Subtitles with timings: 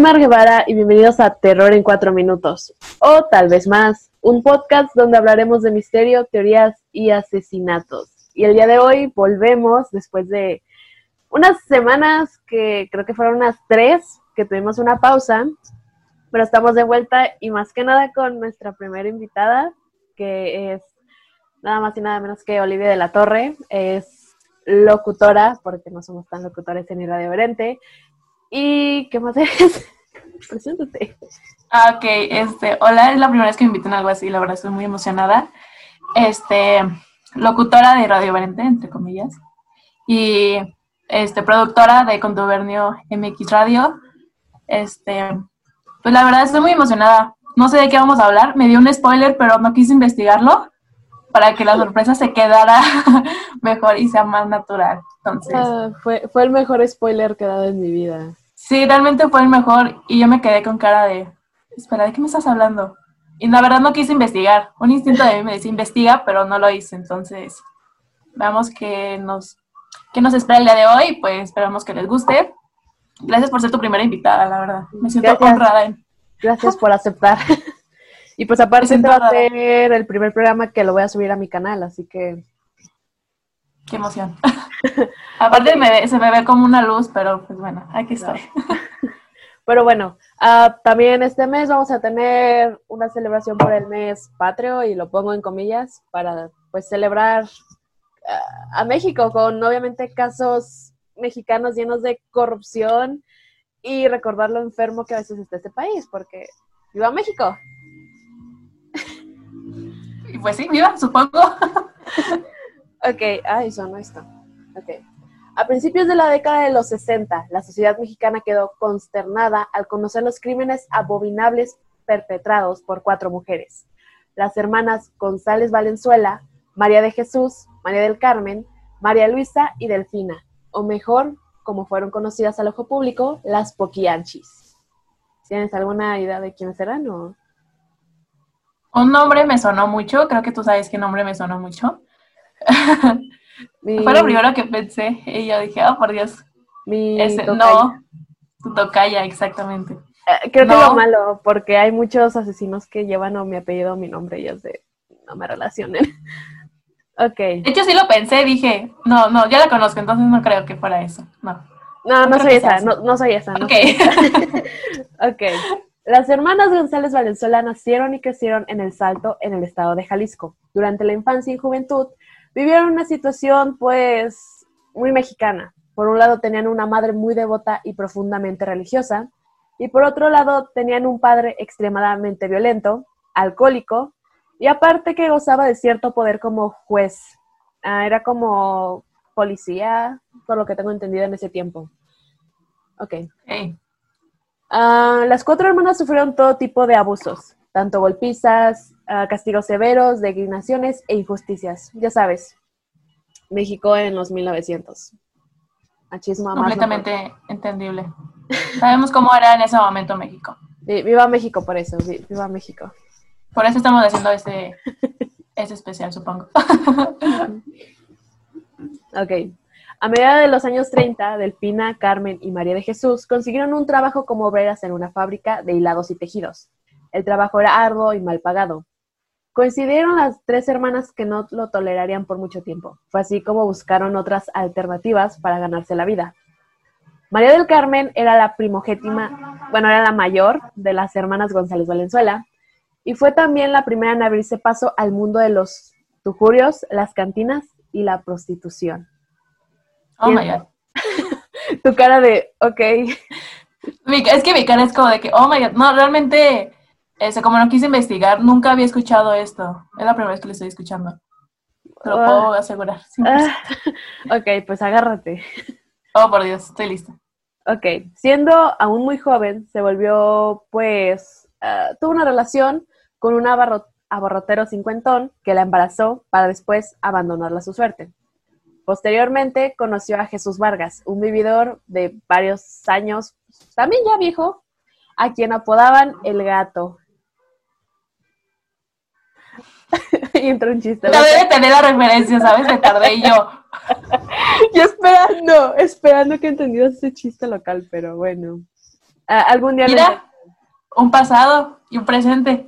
[0.00, 4.94] Mar Guevara y bienvenidos a Terror en cuatro minutos, o tal vez más, un podcast
[4.94, 8.30] donde hablaremos de misterio, teorías y asesinatos.
[8.32, 10.62] Y el día de hoy volvemos después de
[11.28, 15.44] unas semanas que creo que fueron unas tres que tuvimos una pausa,
[16.30, 19.74] pero estamos de vuelta y más que nada con nuestra primera invitada,
[20.16, 20.82] que es
[21.60, 26.26] nada más y nada menos que Olivia de la Torre, es locutora, porque no somos
[26.28, 27.78] tan locutores en irradiverente,
[28.50, 29.88] ¿Y qué más es?
[30.48, 31.16] Preséntate.
[31.70, 34.40] Ah, ok, este, hola, es la primera vez que me invitan a algo así, la
[34.40, 35.48] verdad estoy muy emocionada.
[36.16, 36.80] Este,
[37.34, 39.32] locutora de Radio Valente, entre comillas,
[40.08, 40.56] y
[41.08, 44.00] este, productora de Contubernio MX Radio.
[44.66, 45.38] Este,
[46.02, 47.36] pues la verdad estoy muy emocionada.
[47.54, 50.68] No sé de qué vamos a hablar, me dio un spoiler, pero no quise investigarlo
[51.32, 52.80] para que la sorpresa se quedara
[53.62, 55.00] mejor y sea más natural.
[55.18, 58.34] Entonces, ah, fue, fue el mejor spoiler que he dado en mi vida.
[58.70, 61.28] Sí, realmente fue el mejor y yo me quedé con cara de,
[61.76, 62.96] espera, ¿de qué me estás hablando?
[63.40, 64.70] Y la verdad no quise investigar.
[64.78, 66.94] Un instinto de mí me decía, investiga, pero no lo hice.
[66.94, 67.60] Entonces,
[68.36, 69.56] veamos qué nos,
[70.12, 71.18] qué nos espera el día de hoy.
[71.20, 72.54] Pues esperamos que les guste.
[73.22, 74.82] Gracias por ser tu primera invitada, la verdad.
[74.92, 75.52] Me siento Gracias.
[75.52, 75.96] honrada.
[76.40, 77.38] Gracias por aceptar.
[78.36, 81.32] y pues aparte este va a ser el primer programa que lo voy a subir
[81.32, 82.44] a mi canal, así que...
[83.84, 84.36] Qué emoción.
[85.38, 88.40] Aparte me, se me ve como una luz, pero pues bueno, aquí estoy.
[89.64, 94.82] pero bueno, uh, también este mes vamos a tener una celebración por el mes patrio
[94.84, 101.74] y lo pongo en comillas para pues celebrar uh, a México con obviamente casos mexicanos
[101.74, 103.22] llenos de corrupción
[103.82, 106.46] y recordar lo enfermo que a veces está este país, porque
[106.92, 107.56] viva México.
[110.32, 111.40] Y pues sí, viva, supongo.
[113.02, 114.24] ok, ay, sonó esto.
[115.56, 120.22] A principios de la década de los 60, la sociedad mexicana quedó consternada al conocer
[120.22, 123.86] los crímenes abominables perpetrados por cuatro mujeres.
[124.36, 126.42] Las hermanas González Valenzuela,
[126.74, 128.66] María de Jesús, María del Carmen,
[129.00, 134.76] María Luisa y Delfina, o mejor, como fueron conocidas al ojo público, las Poquianchis.
[135.48, 137.34] ¿Tienes alguna idea de quiénes eran o...?
[138.92, 142.02] Un nombre me sonó mucho, creo que tú sabes qué nombre me sonó mucho.
[143.82, 144.02] Mi...
[144.02, 146.44] Fue lo primero que pensé y yo dije, oh, por Dios.
[146.86, 147.94] Mi Ese, no,
[148.62, 149.94] tu tocaya, exactamente.
[149.94, 150.74] Eh, creo no.
[150.74, 154.40] que lo malo, porque hay muchos asesinos que llevan o mi apellido o mi nombre
[154.40, 154.82] y es de,
[155.26, 156.04] no me relacionen.
[157.18, 157.36] ok.
[157.36, 160.76] De hecho, sí lo pensé, dije, no, no, ya la conozco, entonces no creo que
[160.76, 161.68] fuera eso, no.
[162.04, 163.52] No, no, no soy esa, no, no, soy esa.
[163.52, 163.72] No ok.
[165.22, 165.42] Ok.
[166.06, 170.56] Las hermanas González Valenzuela nacieron y crecieron en El Salto, en el estado de Jalisco.
[170.72, 172.08] Durante la infancia y juventud,
[172.54, 175.74] vivieron una situación pues muy mexicana.
[175.94, 179.28] Por un lado tenían una madre muy devota y profundamente religiosa,
[179.78, 184.14] y por otro lado tenían un padre extremadamente violento, alcohólico,
[184.58, 187.18] y aparte que gozaba de cierto poder como juez.
[187.82, 191.90] Ah, era como policía, por lo que tengo entendido en ese tiempo.
[192.98, 193.14] Ok.
[193.46, 193.78] Hey.
[194.70, 201.02] Uh, las cuatro hermanas sufrieron todo tipo de abusos, tanto golpizas, uh, castigos severos, degrinaciones
[201.08, 201.90] e injusticias.
[201.94, 202.56] Ya sabes,
[203.50, 205.12] México en los 1900.
[206.10, 208.12] Machismo Completamente no entendible.
[208.78, 210.56] Sabemos cómo era en ese momento México.
[210.80, 211.98] Viva México por eso,
[212.28, 212.92] viva México.
[213.54, 214.76] Por eso estamos haciendo este,
[215.54, 216.48] este especial, supongo.
[219.14, 219.32] ok.
[220.00, 224.24] A mediados de los años 30, Delfina, Carmen y María de Jesús consiguieron un trabajo
[224.24, 226.70] como obreras en una fábrica de hilados y tejidos.
[227.12, 228.86] El trabajo era arduo y mal pagado.
[229.52, 232.98] Coincidieron las tres hermanas que no lo tolerarían por mucho tiempo.
[233.08, 236.34] Fue así como buscaron otras alternativas para ganarse la vida.
[237.30, 242.44] María del Carmen era la primogétima, bueno, era la mayor de las hermanas González Valenzuela
[243.04, 247.64] y fue también la primera en abrirse paso al mundo de los tujurios, las cantinas
[247.92, 249.08] y la prostitución.
[250.18, 250.66] Oh my God.
[251.84, 252.80] tu cara de, ok.
[254.26, 256.72] Es que mi cara es como de que, oh my God, no, realmente,
[257.20, 259.84] ese, como no quise investigar, nunca había escuchado esto.
[259.98, 261.20] Es la primera vez que lo estoy escuchando.
[262.02, 263.00] Te lo uh, puedo asegurar.
[263.18, 265.42] Uh, ok, pues agárrate.
[266.14, 267.12] Oh, por Dios, estoy lista.
[267.66, 272.86] Ok, siendo aún muy joven, se volvió, pues, uh, tuvo una relación
[273.18, 278.10] con un abarrot abarrotero cincuentón que la embarazó para después abandonarla a su suerte.
[278.84, 283.36] Posteriormente conoció a Jesús Vargas, un vividor de varios años,
[283.76, 284.64] también ya viejo,
[285.16, 286.98] a quien apodaban el gato.
[290.34, 291.08] y entró un chiste.
[291.08, 292.66] No debe tener la referencia, ¿sabes?
[292.66, 293.50] Me tardé yo.
[294.74, 298.60] yo esperando, esperando que entendieras ese chiste local, pero bueno.
[299.26, 299.86] Ah, algún día...
[299.86, 300.30] Mira,
[300.96, 302.66] un pasado y un presente.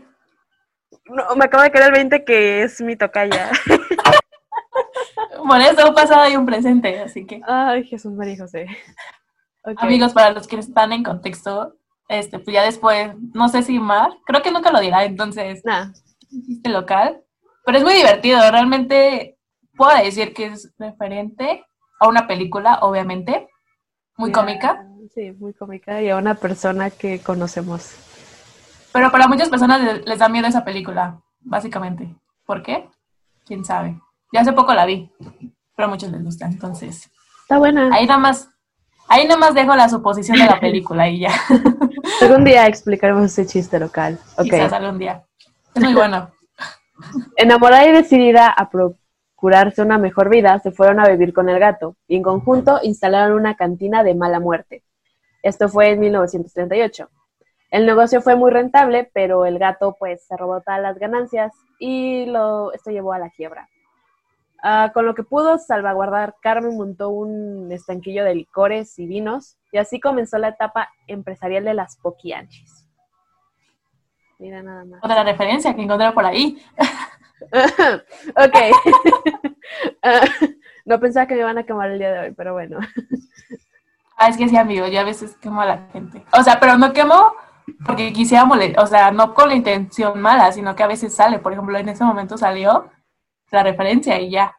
[1.06, 3.50] No, me acabo de caer el 20 que es mi tocaya.
[5.46, 7.40] Por eso, un pasado y un presente, así que...
[7.46, 8.66] Ay, Jesús María y José.
[9.76, 11.76] Amigos, para los que están en contexto,
[12.08, 15.92] este, pues ya después, no sé si Mar, creo que nunca lo dirá, entonces, Nah,
[16.50, 17.22] este local,
[17.64, 19.38] pero es muy divertido, realmente
[19.76, 21.64] puedo decir que es referente
[22.00, 23.48] a una película, obviamente,
[24.16, 27.92] muy cómica, Sí, muy cómica y a una persona que conocemos.
[28.92, 32.14] pero para muchas personas le- les, da miedo esa película, básicamente.
[32.46, 32.88] ¿Por qué?
[33.44, 33.98] ¿Quién sabe?
[34.32, 35.10] Ya hace poco la vi,
[35.76, 37.10] pero a muchos les gusta, entonces,
[37.42, 37.90] Está buena.
[37.92, 38.48] ahí nada más,
[39.08, 41.32] ahí nada más dejo la suposición de la película y ya,
[42.20, 44.18] Algún día explicaremos ese chiste local.
[44.38, 44.44] Ok.
[44.44, 45.24] quizás algún día.
[45.74, 46.30] Muy bueno.
[47.36, 51.96] Enamorada y decidida a procurarse una mejor vida, se fueron a vivir con el gato
[52.06, 54.82] y en conjunto instalaron una cantina de mala muerte.
[55.42, 57.08] Esto fue en 1938.
[57.70, 62.26] El negocio fue muy rentable, pero el gato pues se robó todas las ganancias y
[62.26, 63.68] lo, esto llevó a la quiebra.
[64.62, 69.78] Ah, con lo que pudo salvaguardar, Carmen montó un estanquillo de licores y vinos y
[69.78, 72.81] así comenzó la etapa empresarial de las poquianchis.
[74.42, 74.98] Mira nada más.
[75.04, 76.60] Otra referencia que encontré por ahí.
[78.36, 78.56] ok.
[80.04, 80.20] Ah,
[80.84, 82.78] no pensaba que me iban a quemar el día de hoy, pero bueno.
[84.16, 86.24] Ah, es que sí, amigo, yo a veces quemo a la gente.
[86.32, 87.32] O sea, pero no quemo
[87.86, 91.38] porque quisiera molestar, o sea, no con la intención mala, sino que a veces sale.
[91.38, 92.90] Por ejemplo, en ese momento salió
[93.50, 94.56] la referencia y ya.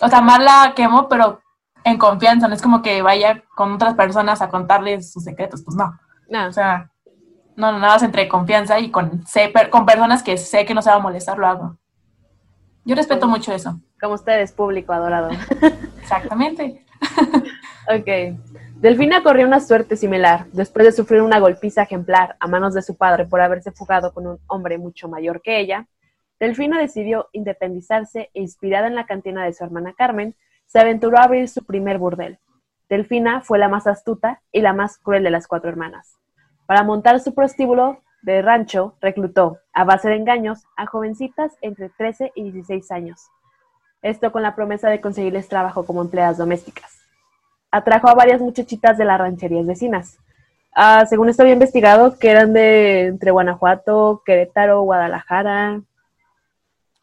[0.00, 1.40] O sea, más la quemo, pero
[1.84, 5.76] en confianza, no es como que vaya con otras personas a contarles sus secretos, pues
[5.76, 5.98] no.
[6.28, 6.91] No, O sea,
[7.56, 10.74] no, no, nada más entre confianza y con, sé, per- con personas que sé que
[10.74, 11.76] no se va a molestar, lo hago.
[12.84, 13.78] Yo respeto mucho eso.
[14.00, 15.30] como ustedes, público adorado.
[16.00, 16.84] Exactamente.
[17.88, 18.38] Ok.
[18.76, 22.96] Delfina corrió una suerte similar, después de sufrir una golpiza ejemplar a manos de su
[22.96, 25.88] padre por haberse fugado con un hombre mucho mayor que ella.
[26.38, 31.24] Delfina decidió independizarse e inspirada en la cantina de su hermana Carmen, se aventuró a
[31.24, 32.38] abrir su primer burdel.
[32.88, 36.16] Delfina fue la más astuta y la más cruel de las cuatro hermanas.
[36.66, 42.32] Para montar su prostíbulo de rancho, reclutó, a base de engaños, a jovencitas entre 13
[42.34, 43.20] y 16 años.
[44.00, 46.98] Esto con la promesa de conseguirles trabajo como empleadas domésticas.
[47.70, 50.18] Atrajo a varias muchachitas de las rancherías vecinas.
[50.74, 55.80] Ah, según esto había investigado, que eran de entre Guanajuato, Querétaro, Guadalajara,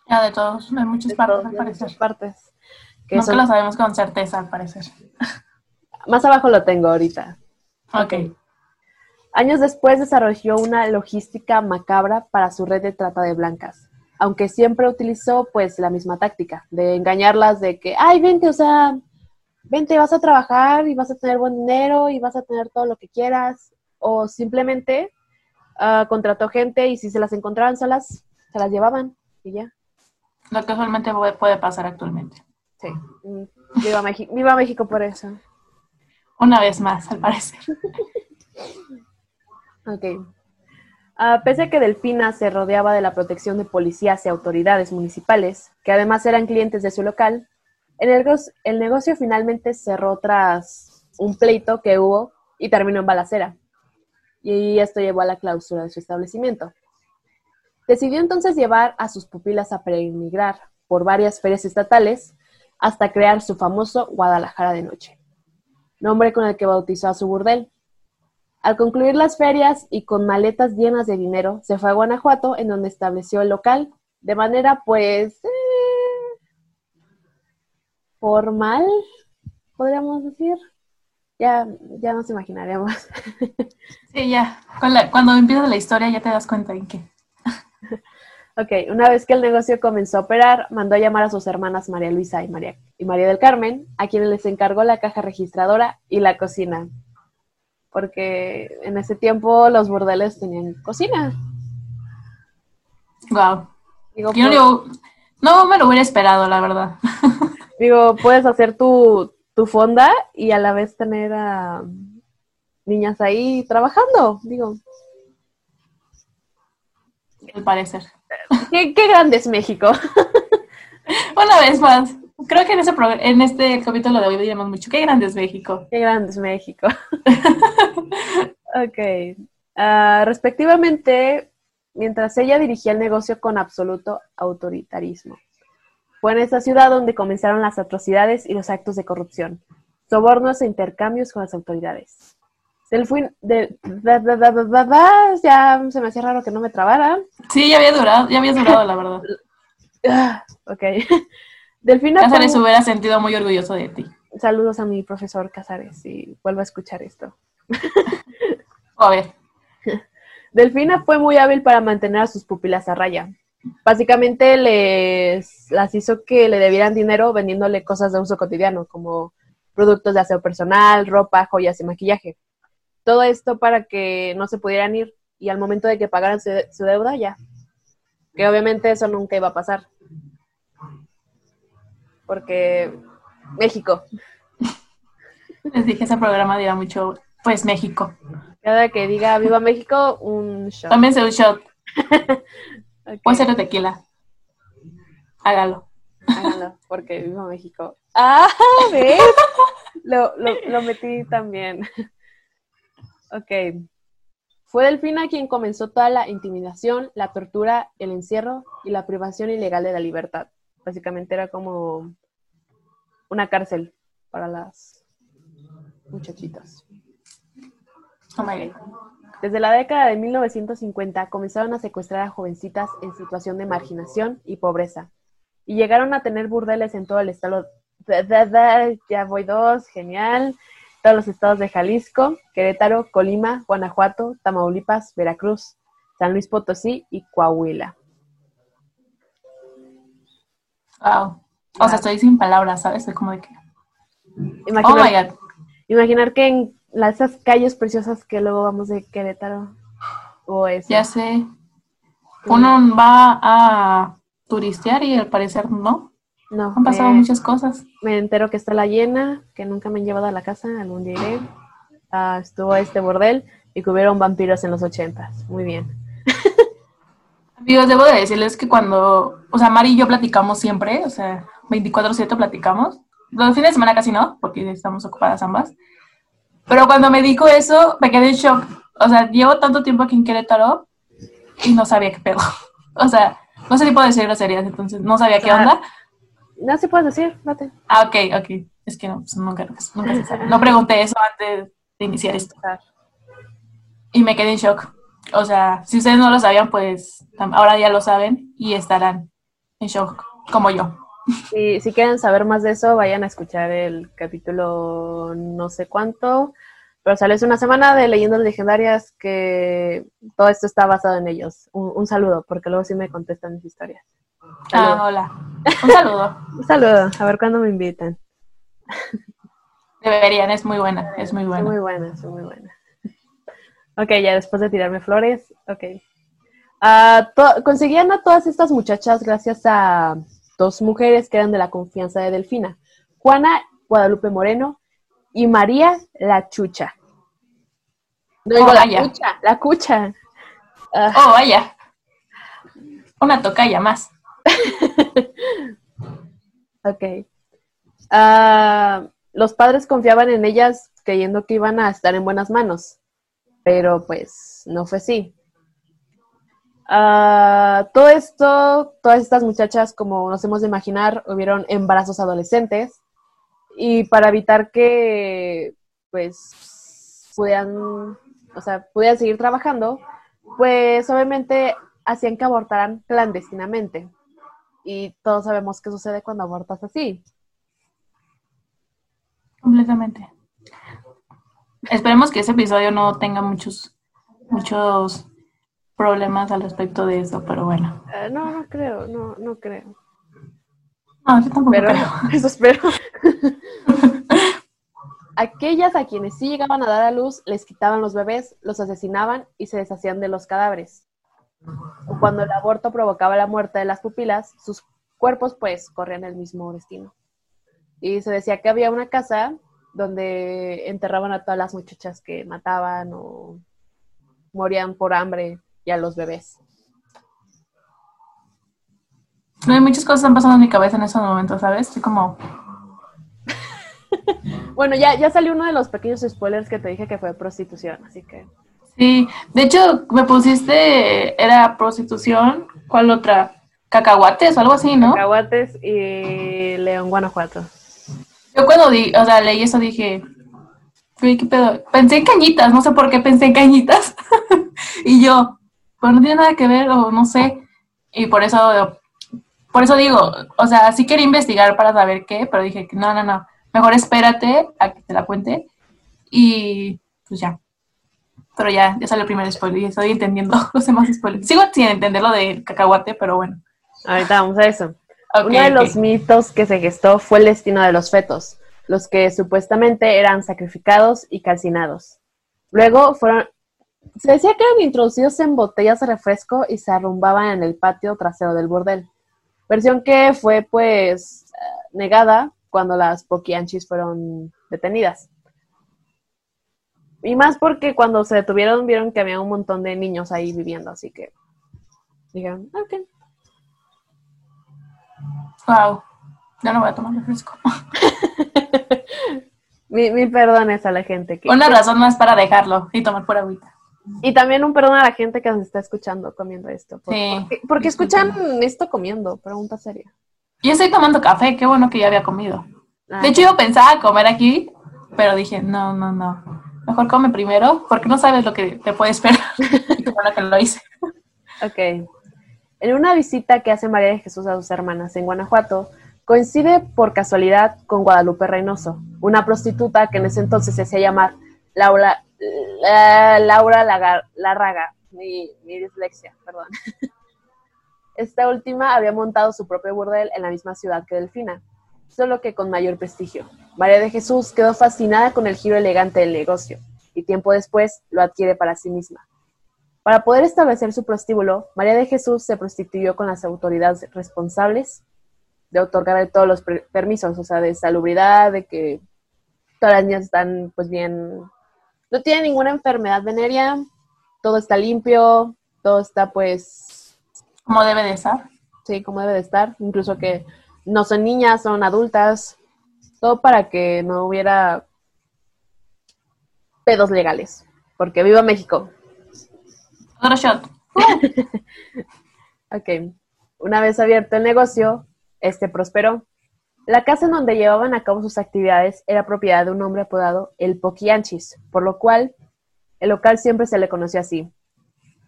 [0.08, 1.82] Ya de todos, de muchas de partes, todas al de parecer.
[1.84, 2.54] muchas partes.
[3.08, 4.84] Que Nunca son- lo sabemos con certeza, al parecer.
[6.08, 7.38] Más abajo lo tengo ahorita.
[7.94, 8.14] Ok.
[9.34, 14.90] Años después desarrolló una logística macabra para su red de trata de blancas, aunque siempre
[14.90, 18.98] utilizó pues la misma táctica, de engañarlas de que, ay, vente, o sea,
[19.64, 22.86] vente, vas a trabajar y vas a tener buen dinero y vas a tener todo
[22.86, 25.14] lo que quieras, o simplemente
[25.78, 29.72] ah, contrató gente y si se las encontraban solas, se las llevaban y ya.
[30.50, 32.44] Lo que usualmente puede, pasar actualmente.
[32.81, 32.88] Sí.
[33.24, 33.44] Mm,
[33.84, 35.38] Viva, México, viva México por eso.
[36.40, 37.60] Una vez más, al parecer.
[39.94, 40.06] Ok.
[41.16, 45.72] Ah, pese a que Delfina se rodeaba de la protección de policías y autoridades municipales,
[45.84, 47.50] que además eran clientes de su local,
[47.98, 53.58] el negocio, el negocio finalmente cerró tras un pleito que hubo y terminó en balacera.
[54.42, 56.72] Y esto llevó a la clausura de su establecimiento.
[57.88, 62.36] Decidió entonces llevar a sus pupilas a peregrinar por varias ferias estatales
[62.78, 65.19] hasta crear su famoso Guadalajara de Noche,
[66.00, 67.69] nombre con el que bautizó a su burdel.
[68.61, 72.68] Al concluir las ferias y con maletas llenas de dinero, se fue a Guanajuato, en
[72.68, 75.49] donde estableció el local de manera, pues, eh,
[78.19, 78.83] formal,
[79.78, 80.56] podríamos decir.
[81.39, 81.66] Ya,
[82.01, 82.92] ya nos imaginaremos.
[84.11, 84.59] Sí, ya.
[84.81, 86.99] La- cuando empiezas la historia ya te das cuenta en qué.
[88.57, 91.89] ok, una vez que el negocio comenzó a operar, mandó a llamar a sus hermanas
[91.89, 95.99] María Luisa y María, y María del Carmen, a quienes les encargó la caja registradora
[96.09, 96.89] y la cocina.
[97.92, 101.34] Porque en ese tiempo los burdeles tenían cocina.
[103.31, 103.68] Wow.
[104.16, 104.86] Digo, Yo no, pues- digo-
[105.42, 106.96] no me lo hubiera esperado, la verdad.
[107.80, 111.81] Digo, puedes hacer tu, tu fonda y a la vez tener a
[112.86, 114.40] niñas ahí trabajando.
[114.44, 114.76] Digo,
[117.54, 118.04] Al parecer.
[118.69, 119.92] qué, qué grande es México.
[121.36, 122.16] Una vez más.
[122.48, 124.90] Creo que en, ese en este capítulo de hoy diremos mucho.
[124.90, 125.88] Qué grande es México.
[125.92, 126.88] Qué grande es México.
[128.76, 129.38] ok.
[129.76, 131.52] Ah, respectivamente,
[131.94, 135.38] mientras ella dirigía el negocio con absoluto autoritarismo.
[136.22, 139.62] Fue en esa ciudad donde comenzaron las atrocidades y los actos de corrupción,
[140.10, 142.36] sobornos e intercambios con las autoridades.
[142.92, 147.19] Delfín, de, da, da, ya se me hacía raro que no me trabara.
[147.54, 149.22] Sí, ya había durado, ya había durado, la verdad.
[150.08, 150.81] Ah, ok.
[151.81, 154.06] Delfina fue- hubiera sentido muy orgulloso de ti.
[154.38, 157.36] Saludos a mi profesor Casares si vuelvo a escuchar esto.
[158.98, 159.33] A ver,
[160.52, 163.30] Delfina fue muy hábil para mantener a sus pupilas a raya.
[163.83, 169.33] Básicamente les las hizo que le debieran dinero vendiéndole cosas de uso cotidiano, como
[169.74, 172.38] productos de aseo personal, ropa, joyas y maquillaje.
[173.04, 176.50] Todo esto para que no se pudieran ir y al momento de que pagaran su,
[176.71, 177.38] su deuda ya.
[178.36, 179.88] Que obviamente eso nunca iba a pasar.
[182.30, 182.94] Porque
[183.57, 184.04] México,
[185.64, 188.14] les dije ese programa dirá mucho, pues México.
[188.62, 190.92] cada que diga viva México, un shot.
[190.92, 191.59] Tómense un shot,
[193.07, 193.21] Ok.
[193.24, 194.04] puede ser tequila.
[195.44, 195.88] Hágalo.
[196.28, 197.98] Háganlo, porque vivo en México.
[198.16, 198.48] Ah,
[198.92, 199.21] ¿ves?
[200.04, 201.81] Lo, lo, lo metí también.
[203.31, 203.81] Ok.
[204.66, 209.83] Fue Delfina quien comenzó toda la intimidación, la tortura, el encierro y la privación ilegal
[209.83, 210.48] de la libertad.
[210.86, 212.14] Básicamente era como
[213.30, 213.94] una cárcel
[214.31, 215.06] para las
[216.09, 216.86] muchachitas.
[218.38, 218.76] Oh my God.
[219.42, 224.57] Desde la década de 1950 comenzaron a secuestrar a jovencitas en situación de marginación y
[224.57, 225.12] pobreza.
[225.66, 227.66] Y llegaron a tener burdeles en todo el estado.
[228.00, 230.56] Da, da, da, Ya voy dos, genial.
[231.02, 235.78] Todos los estados de Jalisco, Querétaro, Colima, Guanajuato, Tamaulipas, Veracruz,
[236.18, 237.95] San Luis Potosí y Coahuila.
[241.00, 241.42] Wow.
[241.80, 243.00] O sea, estoy sin palabras, ¿sabes?
[243.00, 243.50] Estoy como de que.
[244.38, 245.36] Oh Imaginar, my God.
[245.88, 249.76] imaginar que en las, esas calles preciosas que luego vamos de Querétaro
[250.45, 250.88] o eso.
[250.90, 251.45] Ya sé.
[252.45, 254.16] Uno va a
[254.48, 256.12] turistear y al parecer no.
[256.52, 257.86] No, Han pasado eh, muchas cosas.
[258.02, 261.04] Me entero que está la llena, que nunca me han llevado a la casa, algún
[261.04, 261.40] día iré.
[262.12, 263.45] Ah, estuvo este bordel
[263.76, 265.48] y que hubieron vampiros en los ochentas.
[265.48, 265.95] Muy bien.
[267.56, 271.45] Amigos, debo de decirles que cuando, o sea, Mari y yo platicamos siempre, o sea,
[271.69, 272.99] 24/7 platicamos.
[273.31, 275.73] Los fines de semana casi no, porque estamos ocupadas ambas.
[276.68, 278.64] Pero cuando me dijo eso, me quedé en shock.
[278.99, 280.88] O sea, llevo tanto tiempo aquí en Querétaro
[281.64, 282.40] y no sabía qué pedo.
[283.02, 285.56] O sea, no sé si puedo decir groserías, entonces no sabía qué Ah.
[285.57, 285.81] onda.
[286.61, 287.71] No se puedes decir, date.
[287.88, 288.66] Ah, ok, ok.
[288.85, 290.47] Es que no, pues nunca, nunca se sabe.
[290.47, 292.56] No pregunté eso antes de iniciar esto.
[294.11, 294.92] Y me quedé en shock.
[295.33, 299.31] O sea, si ustedes no lo sabían, pues ahora ya lo saben y estarán
[299.80, 300.97] en shock, como yo.
[301.52, 306.54] Y si quieren saber más de eso, vayan a escuchar el capítulo no sé cuánto.
[307.04, 310.06] Pero salió hace una semana de Leyendas Legendarias que
[310.36, 311.69] todo esto está basado en ellos.
[311.71, 314.04] Un, un saludo, porque luego sí me contestan mis historias.
[314.74, 315.31] Ah, hola.
[315.83, 316.38] Un saludo.
[316.57, 318.18] Un saludo, a ver cuándo me invitan.
[320.02, 321.64] Deberían, es muy buena, es muy buena.
[321.64, 322.71] muy buena, soy muy buena.
[323.98, 325.83] Ok, ya después de tirarme flores, ok.
[326.81, 330.16] Ah, to- conseguían a todas estas muchachas gracias a
[330.59, 332.78] dos mujeres que eran de la confianza de Delfina,
[333.18, 334.80] Juana Guadalupe Moreno
[335.33, 336.94] y María la Chucha.
[338.45, 339.01] No digo Oh, la vaya.
[339.04, 340.13] Cucha, la Cucha.
[340.94, 341.75] Ah, Oh, vaya.
[343.21, 344.09] Una tocaya más.
[346.83, 347.04] ok.
[348.11, 352.99] Ah, los padres confiaban en ellas creyendo que iban a estar en buenas manos,
[353.63, 355.35] pero pues no fue así.
[356.92, 363.00] Ah, todo esto, todas estas muchachas, como nos hemos de imaginar, hubieron embarazos adolescentes
[363.78, 365.76] y para evitar que
[366.10, 367.78] pues pudieran,
[368.56, 370.00] o sea, pudieran seguir trabajando,
[370.58, 374.10] pues obviamente hacían que abortaran clandestinamente.
[374.84, 377.24] Y todos sabemos qué sucede cuando abortas así.
[379.62, 380.28] Completamente.
[381.84, 383.96] Esperemos que ese episodio no tenga muchos,
[384.50, 385.29] muchos
[386.00, 388.02] problemas al respecto de eso, pero bueno.
[388.16, 389.98] Eh, no, no creo, no, no creo.
[391.28, 392.08] No, yo tampoco Pero creo.
[392.32, 392.90] eso espero.
[395.36, 399.46] Aquellas a quienes sí llegaban a dar a luz les quitaban los bebés, los asesinaban
[399.58, 401.06] y se deshacían de los cadáveres.
[402.08, 404.86] O cuando el aborto provocaba la muerte de las pupilas, sus
[405.18, 407.14] cuerpos pues corrían el mismo destino.
[408.00, 409.54] Y se decía que había una casa
[409.94, 413.60] donde enterraban a todas las muchachas que mataban o
[414.54, 416.60] morían por hambre y a los bebés.
[419.66, 421.88] No hay muchas cosas están pasando en mi cabeza en esos momentos, ¿sabes?
[421.88, 422.38] Estoy como,
[424.76, 427.98] Bueno, ya, ya salió uno de los pequeños spoilers que te dije que fue prostitución,
[428.06, 428.46] así que...
[428.98, 429.28] sí.
[429.56, 433.56] De hecho, me pusiste, era prostitución, ¿cuál otra?
[433.90, 435.16] Cacahuates o algo así, ¿no?
[435.16, 437.66] Cacahuates y León, Guanajuato.
[438.56, 440.24] Yo cuando di, o sea, leí eso dije,
[441.19, 441.84] ¿qué pedo?
[441.92, 444.16] Pensé en cañitas, no sé por qué pensé en cañitas.
[445.06, 445.58] y yo,
[446.00, 447.62] pues no tiene nada que ver, o no sé.
[448.12, 449.00] Y por eso,
[449.72, 453.24] por eso digo, o sea, sí quería investigar para saber qué, pero dije no, no,
[453.24, 455.68] no, mejor espérate a que te la cuente.
[456.30, 457.60] Y pues ya.
[458.58, 461.48] Pero ya, ya sale el primer spoiler y estoy entendiendo los demás spoilers.
[461.48, 463.62] Sigo sin entender lo del cacahuate, pero bueno.
[464.06, 464.96] Ahorita vamos a eso.
[465.46, 469.30] Uno de los mitos que se gestó fue el destino de los fetos, los que
[469.30, 472.18] supuestamente eran sacrificados y calcinados.
[472.72, 473.48] Luego fueron,
[474.18, 478.16] se decía que eran introducidos en botellas de refresco y se arrumbaban en el patio
[478.16, 479.10] trasero del bordel.
[479.68, 481.52] Versión que fue pues
[481.94, 485.30] negada cuando las poquianchis fueron detenidas.
[487.22, 490.92] Y más porque cuando se detuvieron vieron que había un montón de niños ahí viviendo,
[490.92, 491.34] así que
[492.34, 492.94] dijeron, ok.
[495.68, 496.02] Wow,
[496.64, 497.58] ya no voy a tomar refresco.
[499.90, 501.50] mil, perdones a la gente que...
[501.50, 503.76] Una razón más para dejarlo y tomar por agüita.
[504.21, 507.01] Y también un perdón a la gente que nos está escuchando comiendo esto.
[507.07, 507.47] sí.
[507.68, 510.13] Porque, escuchan esto comiendo, pregunta seria.
[510.61, 512.65] Yo estoy tomando café, qué bueno que ya había comido.
[513.10, 514.69] Ah, de hecho, yo pensaba comer aquí,
[515.15, 516.62] pero dije, no, no, no.
[516.86, 519.39] Mejor come primero, porque no sabes lo que te puede esperar.
[519.58, 520.82] y qué bueno que lo hice.
[521.62, 522.08] Ok.
[522.82, 525.89] En una visita que hace María de Jesús a sus hermanas en Guanajuato,
[526.23, 531.34] coincide por casualidad con Guadalupe Reynoso, una prostituta que en ese entonces se hacía llamar
[531.73, 532.23] Laura,
[532.82, 533.84] Laura
[534.36, 536.67] Larraga, mi, dislexia, perdón.
[538.15, 541.62] Esta última había montado su propio burdel en la misma ciudad que Delfina,
[542.10, 543.50] solo que con mayor prestigio.
[543.78, 546.80] María de Jesús quedó fascinada con el giro elegante del negocio
[547.13, 549.26] y tiempo después lo adquiere para sí misma.
[550.04, 555.04] Para poder establecer su prostíbulo, María de Jesús se prostituyó con las autoridades responsables
[555.69, 559.02] de otorgarle todos los permisos, o sea, de salubridad, de que
[559.80, 561.44] todas las niñas están pues bien
[562.12, 563.78] no tiene ninguna enfermedad venérea,
[564.41, 567.17] todo está limpio, todo está pues...
[567.63, 568.50] Como debe de estar.
[568.86, 570.45] Sí, como debe de estar, incluso que
[570.86, 572.58] no son niñas, son adultas,
[573.19, 574.88] todo para que no hubiera
[576.84, 577.65] pedos legales,
[577.98, 578.89] porque viva México.
[580.22, 580.63] Otro shot.
[582.72, 583.13] ok,
[583.60, 585.06] una vez abierto el negocio,
[585.39, 586.26] este prosperó
[586.89, 590.56] la casa en donde llevaban a cabo sus actividades era propiedad de un hombre apodado
[590.58, 592.36] El Poquianchis, por lo cual
[592.99, 594.52] el local siempre se le conoció así.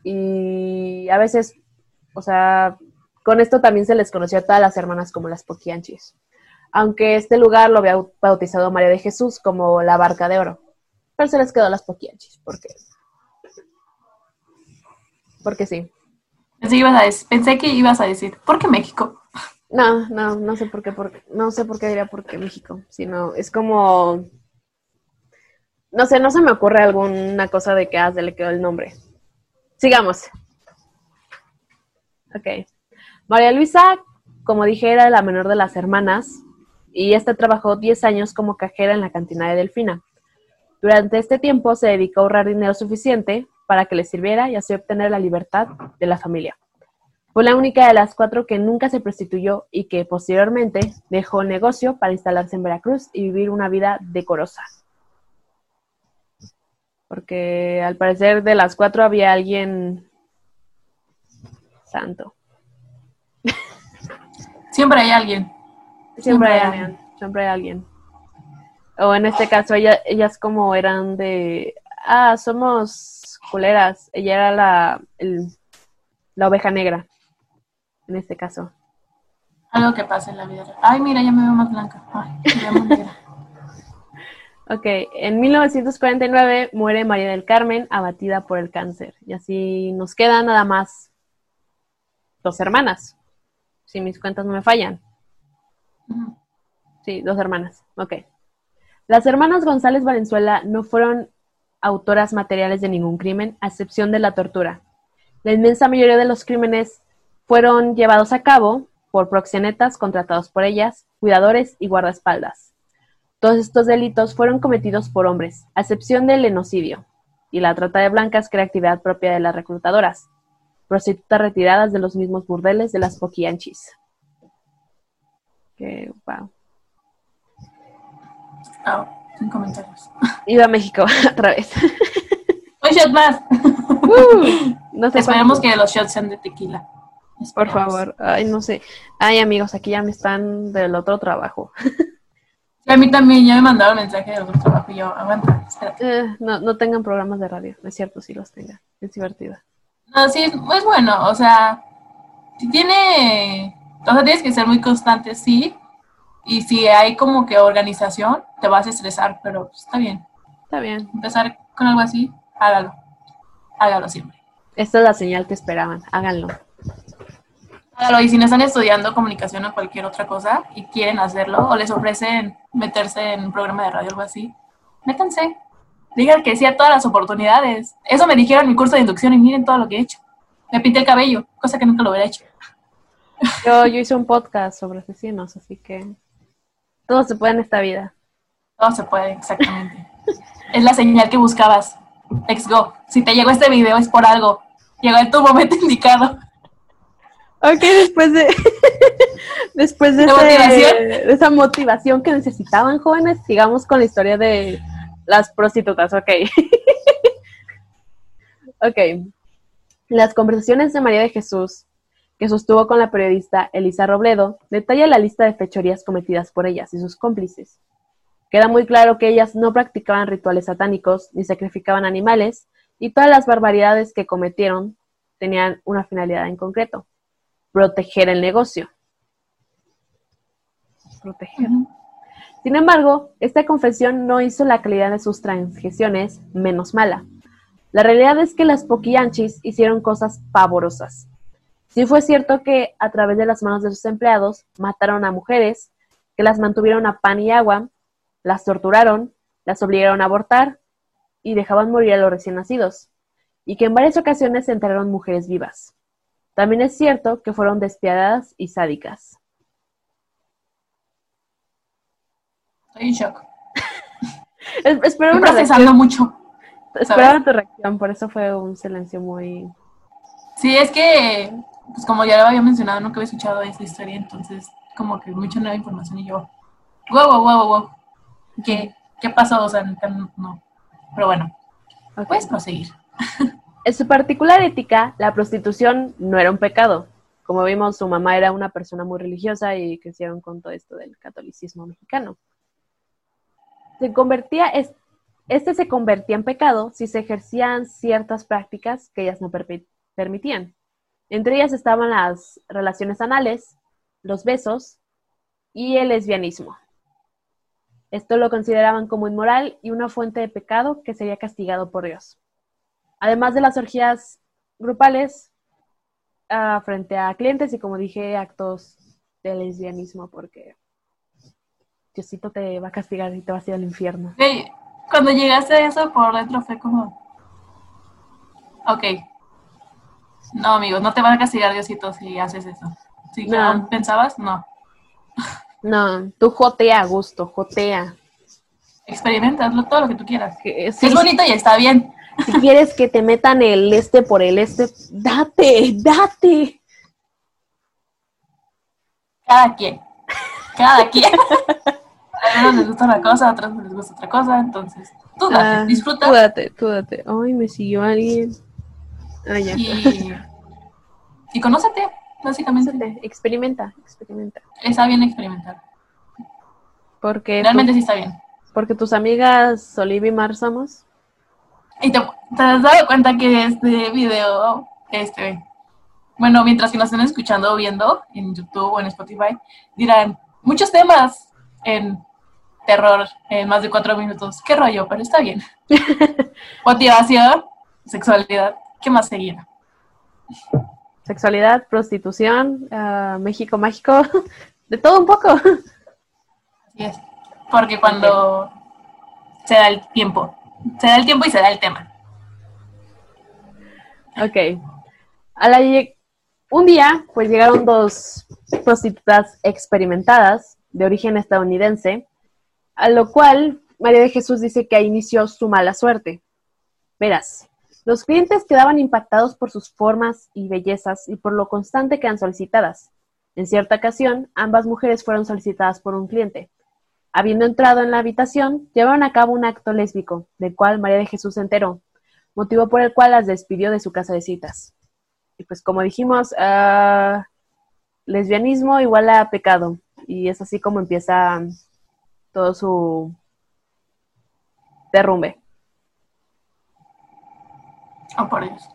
[0.03, 1.53] Y a veces,
[2.15, 2.79] o sea,
[3.23, 6.15] con esto también se les conoció a todas las hermanas como las Poquianchis.
[6.71, 10.59] Aunque este lugar lo había bautizado María de Jesús como la Barca de Oro.
[11.15, 12.69] Pero se les quedó las Poquianchis, porque.
[15.43, 15.91] Porque sí.
[16.59, 19.20] Pensé, que ibas a decir, ¿por qué México?
[19.71, 20.93] No, no, no sé por qué,
[21.33, 24.29] no sé por qué diría por qué México, sino es como,
[25.91, 28.93] no sé, no se me ocurre alguna cosa de que ah, le quedó el nombre.
[29.77, 30.25] Sigamos.
[32.35, 32.67] Ok.
[33.27, 33.99] María Luisa,
[34.43, 36.43] como dije, era la menor de las hermanas
[36.91, 40.01] y esta trabajó 10 años como cajera en la cantina de Delfina.
[40.81, 44.73] Durante este tiempo se dedicó a ahorrar dinero suficiente para que le sirviera y así
[44.73, 45.67] obtener la libertad
[45.99, 46.57] de la familia.
[47.33, 51.47] Fue la única de las cuatro que nunca se prostituyó y que posteriormente dejó el
[51.47, 54.63] negocio para instalarse en Veracruz y vivir una vida decorosa.
[57.07, 60.09] Porque al parecer de las cuatro había alguien
[61.85, 62.35] santo.
[64.71, 65.51] Siempre hay alguien.
[66.17, 66.99] Siempre, hay alguien.
[67.17, 67.85] Siempre hay alguien.
[68.97, 74.09] O en este caso, ellas como eran de, ah, somos culeras.
[74.11, 75.01] Ella era la,
[76.35, 77.07] la oveja negra
[78.11, 78.71] en este caso.
[79.71, 80.65] Algo que pasa en la vida.
[80.81, 82.03] Ay, mira, ya me veo más blanca.
[82.13, 82.29] Ay,
[84.69, 89.15] ok, en 1949 muere María del Carmen abatida por el cáncer.
[89.25, 91.11] Y así nos quedan nada más
[92.43, 93.17] dos hermanas,
[93.85, 94.99] si mis cuentas no me fallan.
[97.05, 97.83] Sí, dos hermanas.
[97.95, 98.13] Ok.
[99.07, 101.29] Las hermanas González Valenzuela no fueron
[101.81, 104.81] autoras materiales de ningún crimen, a excepción de la tortura.
[105.43, 107.01] La inmensa mayoría de los crímenes
[107.45, 112.73] fueron llevados a cabo por proxenetas contratados por ellas, cuidadores y guardaespaldas.
[113.39, 117.05] Todos estos delitos fueron cometidos por hombres, a excepción del enocidio
[117.51, 120.29] y la trata de blancas, que era actividad propia de las reclutadoras,
[120.87, 123.91] prostitutas retiradas de los mismos burdeles de las poquianchis.
[125.75, 126.51] Que, wow.
[128.85, 130.09] Oh, sin comentarios.
[130.45, 131.71] Iba a México otra vez.
[132.83, 133.41] Un shot más.
[133.51, 136.87] Uh, no sé Esperemos que los shots sean de tequila.
[137.53, 138.15] Por favor.
[138.19, 138.81] Ay, no sé.
[139.19, 141.71] Ay, amigos, aquí ya me están del otro trabajo.
[142.83, 146.19] Sí, a mí también ya me mandaron mensaje de algún trabajo y yo, aguanta, espérate.
[146.19, 149.55] Eh, no, no tengan programas de radio, no es cierto, sí los tengan, es divertido.
[150.07, 151.83] No, sí, es bueno, o sea,
[152.57, 155.75] si tiene, o sea, tienes que ser muy constante, sí,
[156.43, 160.25] y si hay como que organización, te vas a estresar, pero está bien.
[160.63, 161.09] Está bien.
[161.13, 162.93] Empezar con algo así, hágalo,
[163.79, 164.41] hágalo siempre.
[164.75, 166.47] Esta es la señal que esperaban, háganlo.
[168.01, 171.75] Hágalo, y si no están estudiando comunicación o cualquier otra cosa y quieren hacerlo, o
[171.75, 174.51] les ofrecen meterse en un programa de radio o algo así,
[175.05, 175.55] métanse.
[176.15, 177.93] Digan que sí a todas las oportunidades.
[178.03, 180.17] Eso me dijeron en mi curso de inducción y miren todo lo que he hecho.
[180.71, 182.43] Me pinté el cabello, cosa que nunca lo hubiera hecho.
[183.63, 186.11] Yo, yo hice un podcast sobre asesinos, así que
[187.05, 188.15] todo se puede en esta vida.
[188.79, 190.07] Todo se puede, exactamente.
[190.73, 191.99] es la señal que buscabas.
[192.49, 192.93] Let's go.
[193.07, 194.63] Si te llegó este video es por algo.
[195.03, 196.39] Llegó en tu momento indicado.
[197.63, 198.47] Ok, después de
[199.75, 201.07] después de, ¿De ese- motivación?
[201.27, 204.79] de esa motivación que necesitaban jóvenes, sigamos con la historia de
[205.25, 206.29] las prostitutas, ok.
[208.81, 208.97] ok.
[210.09, 211.85] Las conversaciones de María de Jesús
[212.37, 216.91] que sostuvo con la periodista Elisa Robledo detalla la lista de fechorías cometidas por ellas
[216.93, 217.79] y sus cómplices.
[218.49, 223.45] Queda muy claro que ellas no practicaban rituales satánicos ni sacrificaban animales y todas las
[223.45, 224.97] barbaridades que cometieron
[225.37, 227.05] tenían una finalidad en concreto,
[227.71, 228.89] proteger el negocio.
[231.21, 231.69] Proteger.
[232.63, 237.25] Sin embargo, esta confesión no hizo la calidad de sus transgresiones menos mala.
[237.91, 241.27] La realidad es que las poquianchis hicieron cosas pavorosas.
[241.89, 245.91] Sí fue cierto que a través de las manos de sus empleados mataron a mujeres,
[246.37, 247.89] que las mantuvieron a pan y agua,
[248.43, 249.33] las torturaron,
[249.65, 250.79] las obligaron a abortar
[251.43, 253.09] y dejaban morir a los recién nacidos,
[253.65, 255.93] y que en varias ocasiones enterraron mujeres vivas.
[256.55, 259.37] También es cierto que fueron despiadadas y sádicas.
[262.89, 263.43] Estoy en shock.
[264.83, 266.37] Es- Espero Estoy procesando reacción, mucho.
[266.99, 269.69] esperaba tu reacción, por eso fue un silencio muy...
[270.57, 271.51] Sí, es que,
[271.93, 275.59] pues como ya lo había mencionado, nunca había escuchado esa historia, entonces como que mucha
[275.59, 276.49] nueva información y yo,
[277.09, 277.89] wow, wow, wow, wow,
[278.63, 279.63] ¿qué, qué pasó?
[279.63, 280.61] O sea, no.
[281.15, 281.57] Pero bueno,
[282.17, 282.27] Ok.
[282.27, 282.89] puedes proseguir.
[283.83, 287.07] En su particular ética, la prostitución no era un pecado.
[287.43, 291.17] Como vimos, su mamá era una persona muy religiosa y crecieron con todo esto del
[291.17, 292.37] catolicismo mexicano.
[293.99, 294.93] Se convertía, es-
[295.47, 300.75] este se convertía en pecado si se ejercían ciertas prácticas que ellas no permi- permitían.
[301.29, 303.75] Entre ellas estaban las relaciones anales,
[304.21, 304.99] los besos
[305.73, 306.77] y el lesbianismo.
[308.11, 312.37] Esto lo consideraban como inmoral y una fuente de pecado que sería castigado por Dios.
[313.21, 314.39] Además de las orgías
[314.79, 315.51] grupales
[316.49, 318.97] ah, frente a clientes y como dije, actos
[319.43, 320.75] de lesbianismo porque
[322.15, 324.33] Diosito te va a castigar y te vas a ir al infierno.
[324.37, 324.69] Güey,
[325.09, 327.21] cuando llegaste a eso por dentro fue como,
[328.87, 329.03] ok,
[330.53, 332.85] no amigos, no te van a castigar Diosito si haces eso.
[333.35, 333.87] Si No.
[333.89, 334.65] pensabas, no.
[335.83, 338.15] No, tú jotea a gusto, jotea.
[339.05, 340.57] Experimenta, hazlo todo lo que tú quieras.
[340.61, 342.13] Sí, es bonito y está bien.
[342.45, 346.81] Si quieres que te metan el este por el este, date, date.
[349.45, 349.99] Cada quien.
[350.77, 351.31] Cada quien.
[352.55, 355.63] A unos les gusta una cosa, a otros les gusta otra cosa, entonces tú date,
[355.63, 357.23] Ah, disfruta Tú date, tú date.
[357.27, 358.51] Ay, me siguió alguien.
[359.47, 359.75] Ay, ya.
[359.75, 360.33] y,
[361.53, 362.07] y conócete,
[362.43, 363.19] básicamente.
[363.21, 364.61] Experimenta, experimenta.
[364.81, 365.81] Está bien experimentar.
[367.19, 368.33] Porque, Realmente sí está bien.
[368.73, 371.05] porque tus amigas Olivia y Mar somos.
[372.01, 375.63] Y te, te has dado cuenta que este video, este,
[376.37, 379.57] bueno, mientras que nos estén escuchando o viendo en YouTube o en Spotify,
[379.95, 381.49] dirán muchos temas
[381.83, 382.17] en
[382.85, 384.61] terror en más de cuatro minutos.
[384.63, 385.07] ¿Qué rollo?
[385.07, 385.61] Pero está bien.
[386.85, 387.65] Motivación,
[388.05, 389.67] sexualidad, ¿qué más seguirá?
[391.23, 394.23] Sexualidad, prostitución, ah, México mágico,
[394.89, 395.49] de todo un poco.
[395.49, 397.17] Así es.
[397.69, 398.71] Porque cuando
[399.65, 400.55] se da el tiempo,
[400.99, 402.11] se da el tiempo y se da el tema.
[404.41, 404.57] Ok.
[406.71, 408.47] Un día, pues llegaron dos
[408.85, 412.27] prostitutas experimentadas de origen estadounidense,
[412.95, 416.41] a lo cual María de Jesús dice que ahí inició su mala suerte.
[417.19, 417.69] Verás,
[418.05, 422.39] los clientes quedaban impactados por sus formas y bellezas y por lo constante que eran
[422.39, 423.11] solicitadas.
[423.55, 426.71] En cierta ocasión, ambas mujeres fueron solicitadas por un cliente.
[427.33, 431.25] Habiendo entrado en la habitación, llevaron a cabo un acto lésbico, del cual María de
[431.25, 432.01] Jesús se enteró,
[432.55, 434.93] motivo por el cual las despidió de su casa de citas.
[435.57, 437.45] Y pues como dijimos, ah,
[438.25, 439.97] lesbianismo igual a pecado.
[440.27, 441.61] Y es así como empieza
[442.51, 443.33] todo su
[445.13, 445.57] derrumbe.
[448.37, 448.89] Oh, por Dios.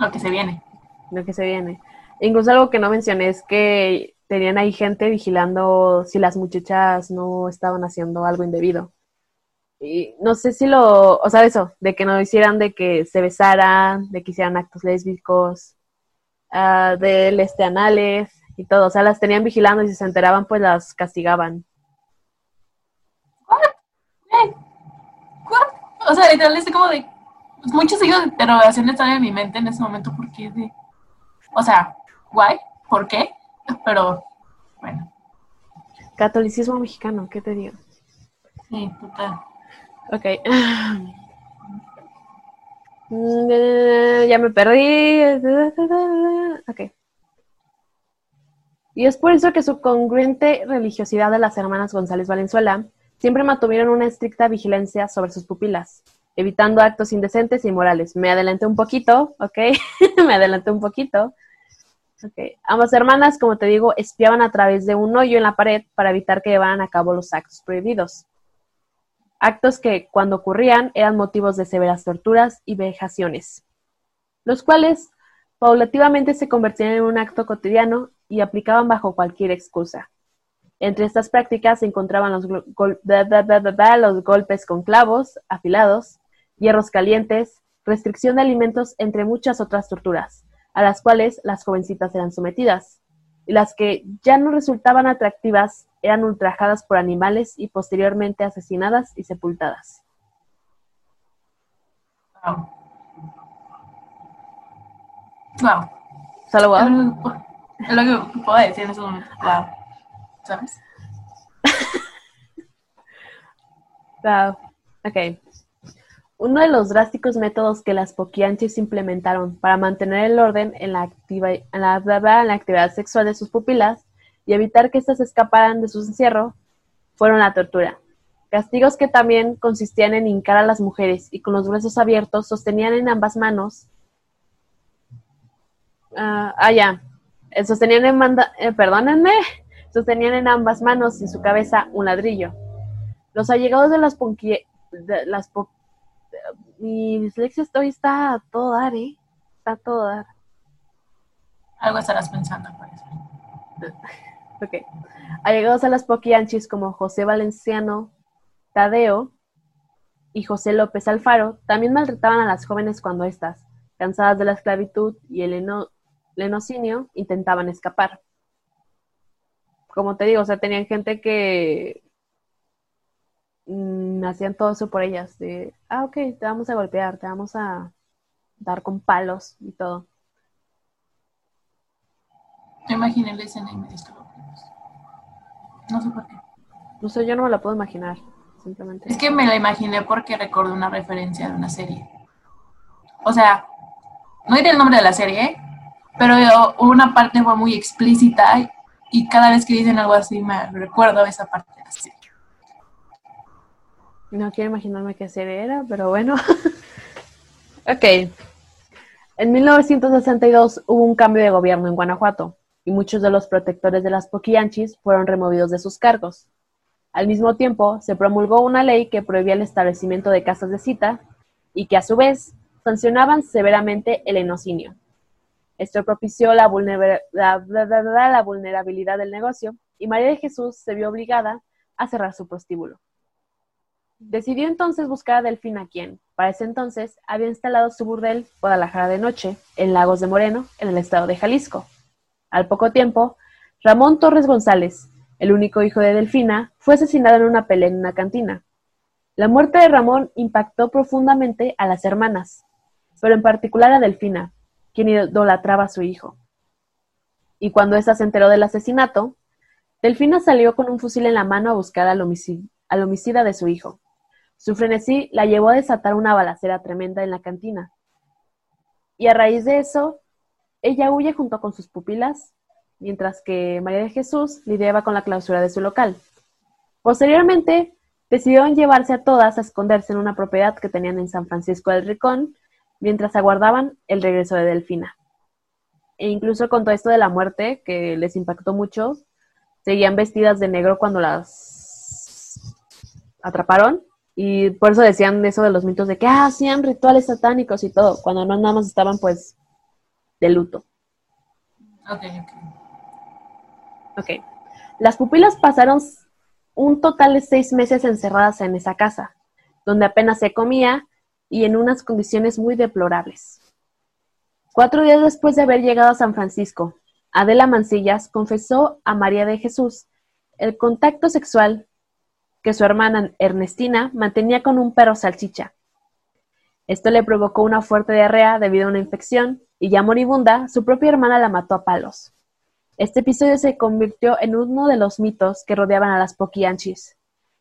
[0.00, 0.62] Lo que se viene.
[1.10, 1.80] Lo que se viene.
[2.20, 7.48] Incluso algo que no mencioné es que tenían ahí gente vigilando si las muchachas no
[7.48, 8.92] estaban haciendo algo indebido.
[9.80, 13.20] Y no sé si lo, o sea, eso, de que no hicieran de que se
[13.20, 15.76] besaran, de que hicieran actos lésbicos,
[16.52, 18.86] uh, de este anales y todo.
[18.86, 21.64] O sea, las tenían vigilando y si se enteraban, pues las castigaban.
[26.06, 27.06] O sea, literalmente como de
[27.72, 30.72] muchos signos de interrogación están en mi mente en ese momento porque de,
[31.54, 31.96] o sea,
[32.32, 32.58] guay,
[32.88, 33.30] ¿por qué?
[33.84, 34.24] Pero,
[34.80, 35.12] bueno.
[36.16, 37.76] Catolicismo mexicano, ¿qué te digo?
[38.68, 39.40] Sí, total.
[40.12, 40.24] Ok.
[43.10, 45.22] Mm, ya me perdí.
[46.66, 46.92] Ok.
[48.94, 52.84] Y es por eso que su congruente religiosidad de las hermanas González Valenzuela
[53.18, 56.04] siempre mantuvieron una estricta vigilancia sobre sus pupilas,
[56.36, 58.14] evitando actos indecentes y inmorales.
[58.14, 59.58] Me adelanté un poquito, ¿ok?
[60.26, 61.34] Me adelanté un poquito.
[62.62, 66.10] Ambas hermanas, como te digo, espiaban a través de un hoyo en la pared para
[66.10, 68.26] evitar que llevaran a cabo los actos prohibidos.
[69.38, 73.64] Actos que, cuando ocurrían, eran motivos de severas torturas y vejaciones,
[74.44, 75.10] los cuales
[75.58, 80.10] paulativamente se convertían en un acto cotidiano y aplicaban bajo cualquier excusa.
[80.80, 82.46] Entre estas prácticas se encontraban los
[84.24, 86.18] golpes con clavos afilados,
[86.56, 90.43] hierros calientes, restricción de alimentos, entre muchas otras torturas,
[90.74, 93.00] a las cuales las jovencitas eran sometidas,
[93.46, 99.24] y las que ya no resultaban atractivas eran ultrajadas por animales y posteriormente asesinadas y
[99.24, 100.02] sepultadas.
[102.44, 102.68] Wow.
[105.62, 105.88] Wow.
[106.50, 107.38] ¿Solo wow?
[107.78, 109.26] Es lo que puedo decir en ese momento.
[109.42, 109.66] Wow.
[110.44, 110.78] ¿Sabes?
[114.24, 114.56] wow.
[115.04, 115.16] Ok.
[116.36, 121.12] Uno de los drásticos métodos que las poquianchis implementaron para mantener el orden en la,
[121.28, 124.04] en, la, actividad sexual de sus pupilas
[124.44, 126.54] y evitar que éstas escaparan de su encierro
[127.14, 127.98] fueron la tortura.
[128.50, 132.94] Castigos que también consistían en hincar a las mujeres y con los brazos abiertos sostenían
[132.94, 133.86] en ambas manos.
[136.16, 137.02] ah, ah ya.
[137.64, 139.30] Sostenían en manda, eh, perdónenme,
[139.92, 142.52] sostenían en ambas manos y su cabeza un ladrillo.
[143.32, 144.18] Los allegados de las,
[144.90, 145.26] de
[146.78, 149.16] mi dislexia hoy está a todo dar, ¿eh?
[149.58, 150.26] Está a todo dar.
[151.78, 153.04] Algo estarás pensando, por eso.
[154.64, 154.86] ok.
[155.42, 158.12] Allegados a las poquianchis como José Valenciano,
[158.72, 159.32] Tadeo
[160.32, 163.66] y José López Alfaro, también maltrataban a las jóvenes cuando éstas,
[163.98, 165.88] cansadas de la esclavitud y el eno,
[166.36, 168.20] lenocinio, intentaban escapar.
[169.88, 172.03] Como te digo, o sea, tenían gente que
[173.66, 177.56] mmm, hacían todo eso por ellas, de, ah, ok, te vamos a golpear, te vamos
[177.56, 177.92] a
[178.56, 180.06] dar con palos y todo.
[182.88, 183.88] Imaginé la escena y me
[185.90, 186.34] No sé por qué.
[187.00, 188.18] No sé, yo no me la puedo imaginar,
[188.62, 189.10] simplemente.
[189.10, 192.08] Es que me la imaginé porque recuerdo una referencia de una serie.
[193.24, 193.66] O sea,
[194.46, 195.56] no diré el nombre de la serie,
[196.18, 196.36] pero
[196.78, 198.70] una parte fue muy explícita
[199.10, 202.10] y cada vez que dicen algo así me recuerdo esa parte así.
[204.34, 206.34] No quiero imaginarme qué serie era, pero bueno.
[207.86, 208.04] ok.
[209.36, 214.10] En 1962 hubo un cambio de gobierno en Guanajuato y muchos de los protectores de
[214.10, 216.48] las poquianchis fueron removidos de sus cargos.
[217.12, 221.20] Al mismo tiempo, se promulgó una ley que prohibía el establecimiento de casas de cita
[221.72, 224.96] y que a su vez sancionaban severamente el enocinio.
[225.78, 231.62] Esto propició la, vulnerabilidad del negocio y María de Jesús se vio obligada
[231.96, 232.98] a cerrar su prostíbulo.
[234.30, 239.18] Decidió entonces buscar a Delfina, quien, para ese entonces, había instalado su burdel Guadalajara de
[239.18, 241.86] Noche, en Lagos de Moreno, en el estado de Jalisco.
[242.50, 243.36] Al poco tiempo,
[243.82, 245.08] Ramón Torres González,
[245.38, 248.64] el único hijo de Delfina, fue asesinado en una pelea en una cantina.
[249.36, 252.64] La muerte de Ramón impactó profundamente a las hermanas,
[253.20, 254.52] pero en particular a Delfina,
[254.94, 256.38] quien idolatraba a su hijo.
[257.58, 259.36] Y cuando ésta se enteró del asesinato,
[260.02, 263.54] Delfina salió con un fusil en la mano a buscar al, homicida, al homicida de
[263.54, 264.00] su hijo.
[264.64, 267.92] Su frenesí la llevó a desatar una balacera tremenda en la cantina.
[269.18, 270.20] Y a raíz de eso,
[270.80, 272.54] ella huye junto con sus pupilas,
[272.98, 276.16] mientras que María de Jesús lidiaba con la clausura de su local.
[277.02, 277.94] Posteriormente,
[278.30, 282.06] decidieron llevarse a todas a esconderse en una propiedad que tenían en San Francisco del
[282.06, 282.56] Ricón,
[283.00, 285.14] mientras aguardaban el regreso de Delfina.
[286.16, 289.18] E incluso con todo esto de la muerte, que les impactó mucho,
[289.82, 292.74] seguían vestidas de negro cuando las
[293.42, 294.00] atraparon
[294.36, 297.92] y por eso decían eso de los mitos de que ah, hacían rituales satánicos y
[297.92, 299.56] todo, cuando no nada más estaban pues
[300.40, 300.84] de luto.
[302.10, 302.74] Ok, ok.
[304.18, 304.44] Ok.
[304.98, 306.00] Las pupilas pasaron
[306.74, 309.34] un total de seis meses encerradas en esa casa,
[309.86, 311.06] donde apenas se comía
[311.48, 313.60] y en unas condiciones muy deplorables.
[314.72, 316.94] Cuatro días después de haber llegado a San Francisco,
[317.30, 320.06] Adela Mancillas confesó a María de Jesús
[320.58, 321.86] el contacto sexual
[322.64, 325.74] que su hermana Ernestina mantenía con un perro salchicha.
[326.86, 331.10] Esto le provocó una fuerte diarrea debido a una infección y ya moribunda, su propia
[331.10, 332.32] hermana la mató a palos.
[332.96, 337.16] Este episodio se convirtió en uno de los mitos que rodeaban a las Poquianchis.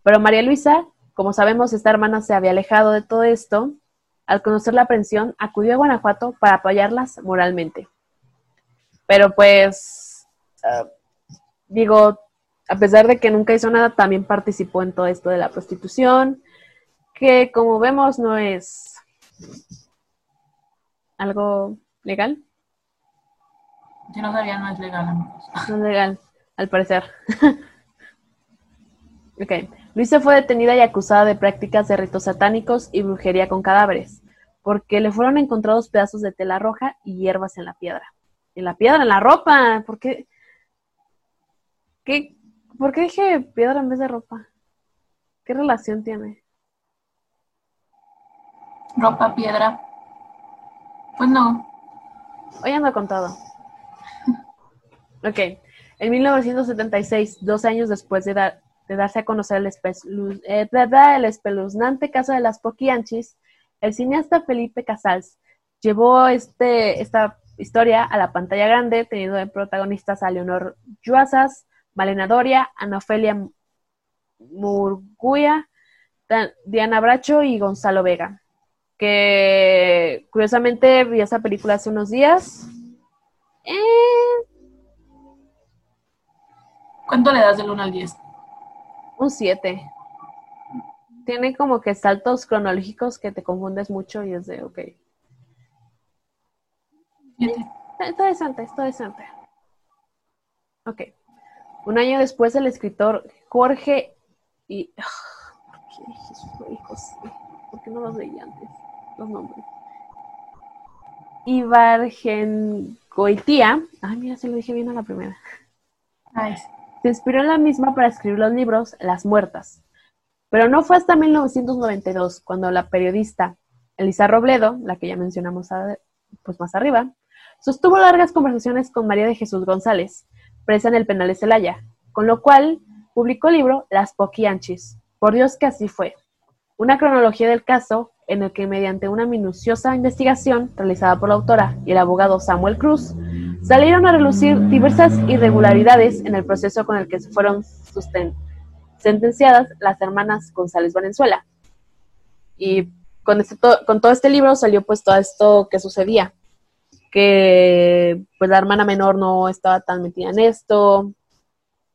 [0.03, 3.74] Pero María Luisa, como sabemos, esta hermana se había alejado de todo esto
[4.26, 7.88] al conocer la aprehensión, acudió a Guanajuato para apoyarlas moralmente.
[9.05, 10.28] Pero pues,
[10.65, 10.86] ah,
[11.68, 12.20] digo,
[12.70, 16.41] a pesar de que nunca hizo nada, también participó en todo esto de la prostitución,
[17.13, 18.95] que como vemos no es
[21.18, 22.43] algo legal.
[24.15, 25.43] Yo no sabía, no es legal, amigos.
[25.70, 26.20] No es legal,
[26.55, 27.03] al parecer.
[29.41, 29.51] ok.
[29.95, 34.22] Luisa fue detenida y acusada de prácticas de ritos satánicos y brujería con cadáveres,
[34.61, 38.13] porque le fueron encontrados pedazos de tela roja y hierbas en la piedra.
[38.53, 39.97] En la piedra, en la ropa, ¿por
[42.08, 42.38] qué?
[42.78, 44.47] ¿Por qué dije piedra en vez de ropa?
[45.43, 46.43] ¿Qué relación tiene?
[48.95, 49.80] Ropa, piedra.
[51.18, 51.68] Pues no.
[52.64, 53.28] Hoy ando con todo.
[55.24, 55.39] Ok.
[55.99, 62.12] En 1976, dos años después de, dar, de darse a conocer el, eh, el espeluznante
[62.12, 63.38] caso de las Poquianchis,
[63.82, 65.38] el cineasta Felipe Casals
[65.82, 71.68] llevó este, esta historia a la pantalla grande, teniendo de protagonistas a Leonor Yuasas,
[71.98, 73.36] Malena Doria, Ana Ofelia
[74.38, 75.68] Murguya,
[76.64, 78.43] Diana Bracho y Gonzalo Vega.
[78.98, 82.70] Que curiosamente vi esa película hace unos días.
[83.64, 84.45] Eh,
[87.08, 88.16] ¿Cuánto le das del 1 al 10?
[89.18, 89.91] Un 7.
[91.26, 94.80] Tiene como que saltos cronológicos que te confundes mucho y es de, ok.
[98.00, 99.24] Está decente, está decente.
[100.86, 101.16] Ok.
[101.88, 104.15] Un año después, el escritor Jorge
[104.67, 104.93] y.
[104.93, 106.03] ¿Por qué
[106.73, 107.01] hijos?
[107.71, 108.69] ¿Por qué no los leí antes?
[109.17, 109.65] Los nombres.
[111.45, 113.81] Ibargengoitía.
[114.01, 115.38] Ay, mira, se lo dije bien a la primera.
[116.33, 116.67] Nice
[117.01, 119.83] se inspiró en la misma para escribir los libros Las Muertas.
[120.49, 123.57] Pero no fue hasta 1992 cuando la periodista
[123.97, 125.69] Elisa Robledo, la que ya mencionamos
[126.43, 127.11] pues más arriba,
[127.61, 130.27] sostuvo largas conversaciones con María de Jesús González,
[130.68, 132.80] presa en el penal de Celaya, con lo cual
[133.15, 134.99] publicó el libro Las Poquianchis.
[135.18, 136.13] Por Dios que así fue.
[136.78, 141.78] Una cronología del caso en el que mediante una minuciosa investigación realizada por la autora
[141.86, 143.15] y el abogado Samuel Cruz,
[143.63, 147.63] salieron a relucir diversas irregularidades en el proceso con el que fueron
[148.97, 151.45] sentenciadas las hermanas González Valenzuela.
[152.57, 152.89] Y
[153.24, 153.55] con, este
[153.86, 156.34] con todo este libro salió pues todo esto que sucedía,
[157.12, 161.14] que pues la hermana menor no estaba tan metida en esto,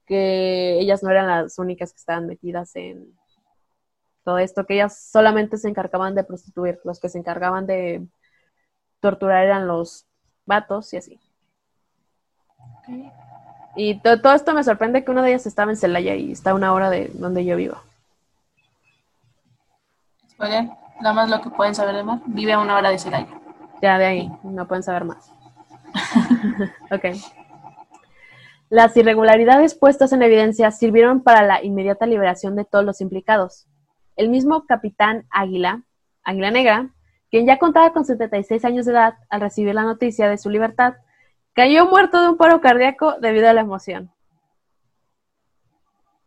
[0.07, 3.17] que ellas no eran las únicas que estaban metidas en
[4.25, 8.07] todo esto, que ellas solamente se encargaban de prostituir, los que se encargaban de
[9.01, 10.07] torturar eran los
[10.47, 11.21] vatos y así.
[13.75, 16.55] Y todo esto me sorprende que una de ellas estaba en Celaya y está a
[16.55, 17.79] una hora de donde yo vivo.
[20.39, 23.42] Oye, nada más lo que pueden saber de más, vive a una hora de Celaya.
[23.83, 25.33] Ya, de ahí, no pueden saber más.
[26.91, 27.05] ok.
[28.71, 33.67] Las irregularidades puestas en evidencia sirvieron para la inmediata liberación de todos los implicados.
[34.17, 35.83] El mismo capitán Águila,
[36.23, 36.91] Águila Negra,
[37.31, 40.95] quien ya contaba con 76 años de edad al recibir la noticia de su libertad,
[41.55, 44.11] Cayó muerto de un paro cardíaco debido a la emoción.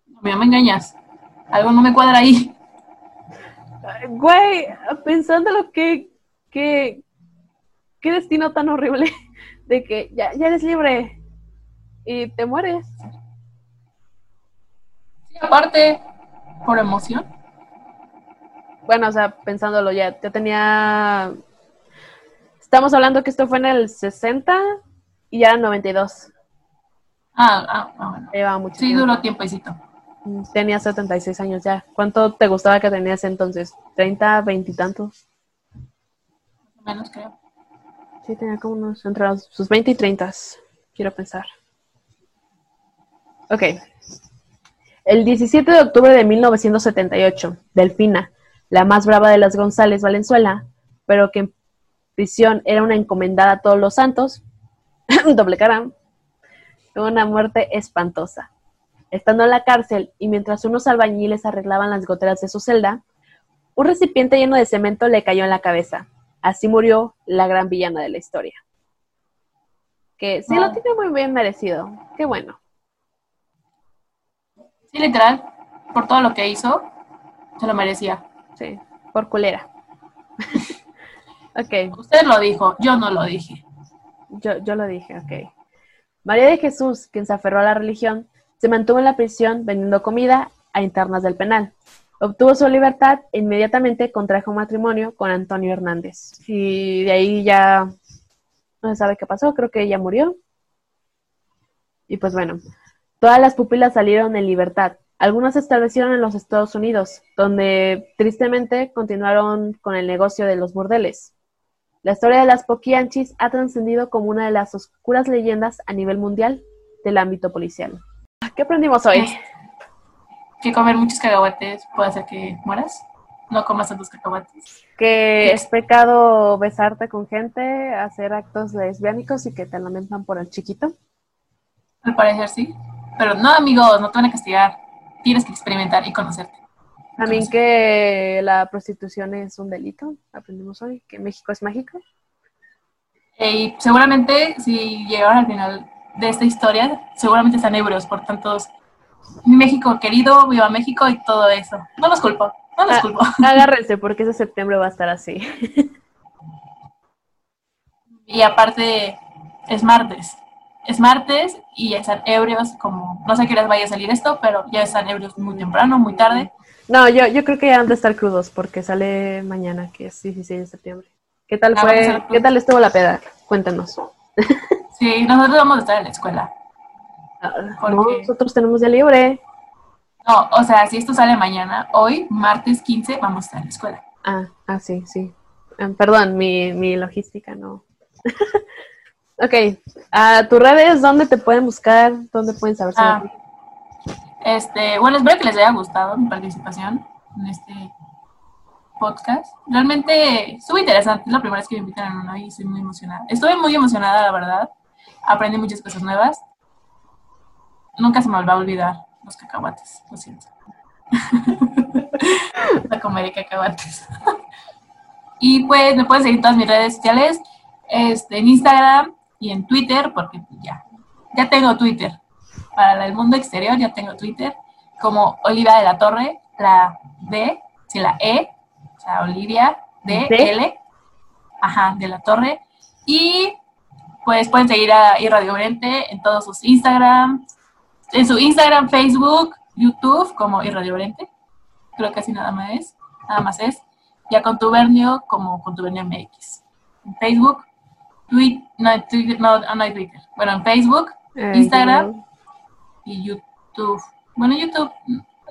[0.08, 0.96] No me engañas.
[1.50, 2.56] Algo no me cuadra ahí.
[4.08, 4.68] Güey,
[5.04, 6.12] pensando lo que,
[6.52, 7.04] que,
[8.06, 9.12] qué destino tan horrible
[9.66, 11.20] de que ya, ya eres libre
[12.06, 12.86] y te mueres.
[15.28, 16.00] Sí, aparte,
[16.68, 17.26] por emoción.
[18.86, 21.34] bueno, o sea, pensándolo ya, ya tenía...
[22.62, 24.56] Estamos hablando que esto fue en el 60
[25.32, 26.32] y ya en 92.
[27.34, 28.30] Ah, ah, ah bueno.
[28.32, 29.00] Llevaba mucho Sí, tiempo.
[29.02, 29.76] duró tiempecito.
[30.54, 31.84] Tenía 76 años ya.
[31.96, 33.74] ¿Cuánto te gustaba que tenías entonces?
[33.98, 35.28] ¿30, 20 y tantos?
[36.86, 37.40] Menos, creo.
[38.26, 40.32] Sí, tenía como unos entre sus 20 y 30,
[40.96, 41.46] quiero pensar.
[43.52, 43.64] Ok.
[45.04, 48.32] El 17 de octubre de 1978, Delfina,
[48.70, 50.66] la más brava de las González Valenzuela,
[51.06, 51.54] pero que en
[52.16, 54.44] prisión era una encomendada a todos los santos,
[55.36, 55.88] doble cara,
[56.96, 58.50] tuvo una muerte espantosa.
[59.12, 63.04] Estando en la cárcel y mientras unos albañiles arreglaban las goteras de su celda,
[63.76, 66.08] un recipiente lleno de cemento le cayó en la cabeza.
[66.46, 68.54] Así murió la gran villana de la historia.
[70.16, 70.74] Que sí lo Wow.
[70.74, 71.90] tiene muy bien merecido.
[72.16, 72.60] Qué bueno.
[74.92, 75.44] Sí, literal,
[75.92, 76.84] por todo lo que hizo,
[77.60, 78.24] se lo merecía.
[78.54, 78.80] Sí,
[79.12, 79.68] por culera.
[81.56, 83.66] ok, Usted lo dijo, yo no lo dije.
[84.30, 85.52] yo, yo lo dije, ok.
[86.24, 90.04] María de Jesús, quien se aferró a la religión, se mantuvo en la prisión vendiendo
[90.04, 91.74] comida a internas del penal.
[92.20, 96.32] Obtuvo su libertad e inmediatamente contrajo matrimonio con Antonio Hernández.
[96.48, 97.90] Y de ahí ya
[98.82, 100.36] no se sabe qué pasó, creo que ella murió.
[102.08, 102.60] Y pues bueno,
[103.20, 104.98] todas las pupilas salieron en libertad.
[105.18, 110.74] Algunas se establecieron en los Estados Unidos, donde tristemente continuaron con el negocio de los
[110.74, 111.34] burdeles.
[112.04, 116.18] La historia de las poquianchis ha trascendido como una de las oscuras leyendas a nivel
[116.18, 116.62] mundial
[117.04, 118.00] del ámbito policial.
[118.56, 119.26] ¿Qué aprendimos hoy?
[120.66, 123.06] Que comer muchos cacahuates puede hacer que mueras.
[123.52, 124.84] No comas tantos cacahuates.
[124.98, 130.50] Que es pecado besarte con gente, hacer actos lesbiánicos y que te lamentan por el
[130.50, 130.92] chiquito.
[132.02, 132.74] Al parecer sí.
[133.20, 134.76] Pero no, amigos, no te van a castigar.
[135.24, 136.58] Tienes que experimentar y conocerte.
[137.16, 142.00] También que la prostitución es un delito, aprendimos hoy, que México es mágico.
[143.38, 148.68] Y seguramente, si llegaron al final de esta historia, seguramente están ebrios por tantos
[149.46, 151.78] México querido, viva México y todo eso.
[151.98, 153.22] No los culpo, no los Ah, culpo.
[153.46, 155.42] agárrense porque ese septiembre va a estar así.
[158.26, 159.18] Y aparte,
[159.68, 160.36] es martes.
[160.88, 164.40] Es martes y ya están ebrios, como no sé qué les vaya a salir esto,
[164.42, 166.52] pero ya están ebrios muy temprano, muy tarde.
[166.88, 170.22] No, yo, yo creo que ya han de estar crudos porque sale mañana, que es
[170.22, 171.08] 16 de septiembre.
[171.48, 171.92] ¿Qué tal Ah, fue?
[171.92, 172.44] ver, ¿Qué pues.
[172.44, 173.20] tal estuvo la peda?
[173.48, 174.00] Cuéntanos.
[175.00, 176.54] Sí, nosotros vamos a estar en la escuela.
[177.46, 179.42] Ah, ¿Por no, nosotros tenemos día libre.
[180.28, 183.70] No, o sea, si esto sale mañana, hoy, martes 15, vamos a estar en la
[183.70, 184.04] escuela.
[184.24, 185.34] Ah, ah, sí, sí.
[185.80, 187.84] Ah, perdón, mi, mi logística no.
[189.38, 189.54] ok,
[190.12, 192.14] a tus redes, ¿dónde te pueden buscar?
[192.32, 194.12] ¿Dónde pueden saber sobre Ah, ti?
[194.46, 197.06] Este, bueno, espero que les haya gustado mi participación
[197.38, 197.74] en este
[199.00, 199.54] podcast.
[199.68, 202.80] Realmente estuvo interesante, es la primera vez que me invitan a uno y estoy muy
[202.82, 203.26] emocionada.
[203.28, 204.70] Estuve muy emocionada, la verdad.
[205.28, 206.42] Aprendí muchas cosas nuevas.
[207.98, 210.48] Nunca se me va a olvidar los cacahuates, lo siento.
[212.90, 214.08] La comer cacahuates.
[215.40, 217.42] y pues me pueden seguir en todas mis redes sociales,
[217.88, 220.86] este, en Instagram y en Twitter, porque ya,
[221.36, 222.20] ya tengo Twitter
[222.76, 224.56] para el mundo exterior, ya tengo Twitter,
[225.00, 228.50] como Olivia de la Torre, la D, sí, la E,
[228.96, 230.52] o sea, Olivia D, ¿De?
[230.52, 230.80] L,
[231.62, 232.62] ajá, de la Torre.
[233.06, 233.54] Y
[234.24, 235.18] pues pueden seguir a
[235.52, 237.46] Oriente en todos sus Instagram,
[238.12, 241.30] en su Instagram, Facebook, YouTube, como Irradiorente.
[241.98, 242.96] Creo que así nada más es,
[243.28, 243.82] nada más es.
[244.30, 246.64] Y a Contubernio como Contubernio MX.
[247.06, 247.64] En Facebook,
[248.30, 250.20] Twitter, no, Twitter, no, no hay Twitter.
[250.36, 252.24] Bueno, en Facebook, Eh, Instagram.
[253.06, 254.02] y YouTube.
[254.36, 254.92] Bueno, YouTube,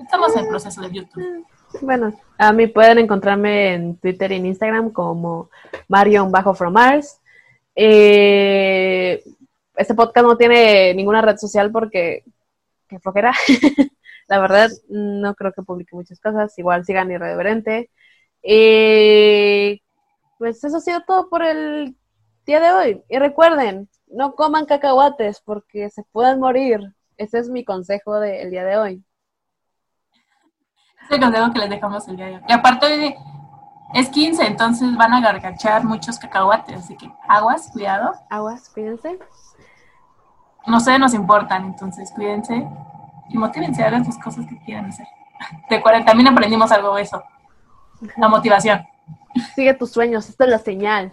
[0.01, 1.47] estamos en proceso de YouTube.
[1.83, 5.49] Bueno, a mí pueden encontrarme en Twitter y en Instagram como
[5.89, 7.21] Marion Bajo from Mars.
[7.77, 9.23] Eh,
[9.77, 12.25] este podcast no tiene ninguna red social porque
[12.95, 13.33] qué flojera.
[14.29, 16.57] La verdad, no creo que publique muchas cosas.
[16.59, 17.91] Igual sigan irreverente.
[18.43, 19.81] Eh,
[20.39, 21.97] pues eso ha sido todo por el
[22.47, 23.03] día de hoy.
[23.09, 26.81] Y recuerden, no coman cacahuates porque se pueden morir.
[27.17, 29.05] Ese es mi consejo del día de hoy.
[31.03, 32.43] Es el consejo que les dejamos el día de hoy.
[32.49, 33.17] Y aparte de,
[33.95, 38.13] es 15, entonces van a gargachar muchos cacahuates, así que aguas, cuidado.
[38.31, 39.19] Aguas, cuídense.
[40.67, 42.67] No sé, nos importan, entonces cuídense
[43.29, 45.07] y motívense, hagan sus cosas que quieran hacer.
[45.71, 47.23] Recuerden, también aprendimos algo de eso,
[48.17, 48.87] la motivación.
[49.55, 51.13] Sigue tus sueños, esta es la señal.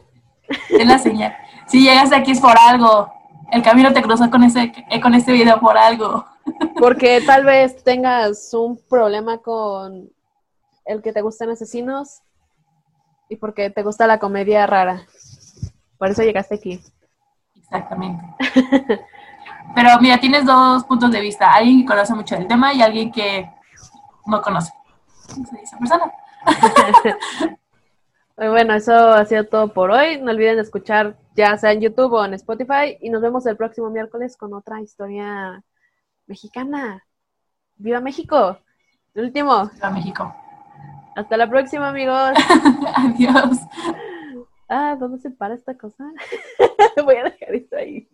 [0.70, 1.36] Es la señal.
[1.66, 3.12] Si llegaste aquí es por algo.
[3.52, 4.72] El camino te cruzó con, ese,
[5.02, 6.26] con este video por algo.
[6.80, 10.10] Porque tal vez tengas un problema con
[10.86, 12.22] el que te gustan asesinos
[13.30, 15.04] y porque te gusta la comedia rara.
[15.98, 16.82] Por eso llegaste aquí.
[17.56, 18.24] Exactamente.
[19.76, 21.52] Pero mira, tienes dos puntos de vista.
[21.54, 23.50] Alguien que conoce mucho el tema y alguien que
[24.26, 24.74] no conoce.
[25.62, 26.12] Esa persona.
[28.38, 30.20] bueno, eso ha sido todo por hoy.
[30.20, 33.90] No olviden escuchar ya sea en YouTube o en Spotify y nos vemos el próximo
[33.90, 35.64] miércoles con otra historia
[36.28, 37.06] mexicana.
[37.78, 38.58] ¡Viva México!
[39.14, 39.70] El último.
[39.74, 40.36] ¡Viva México!
[41.16, 42.32] Hasta la próxima, amigos.
[42.96, 43.60] Adiós.
[44.70, 46.06] Ah, ¿dónde se para esta cosa?
[47.04, 48.08] Voy a dejar esto ahí.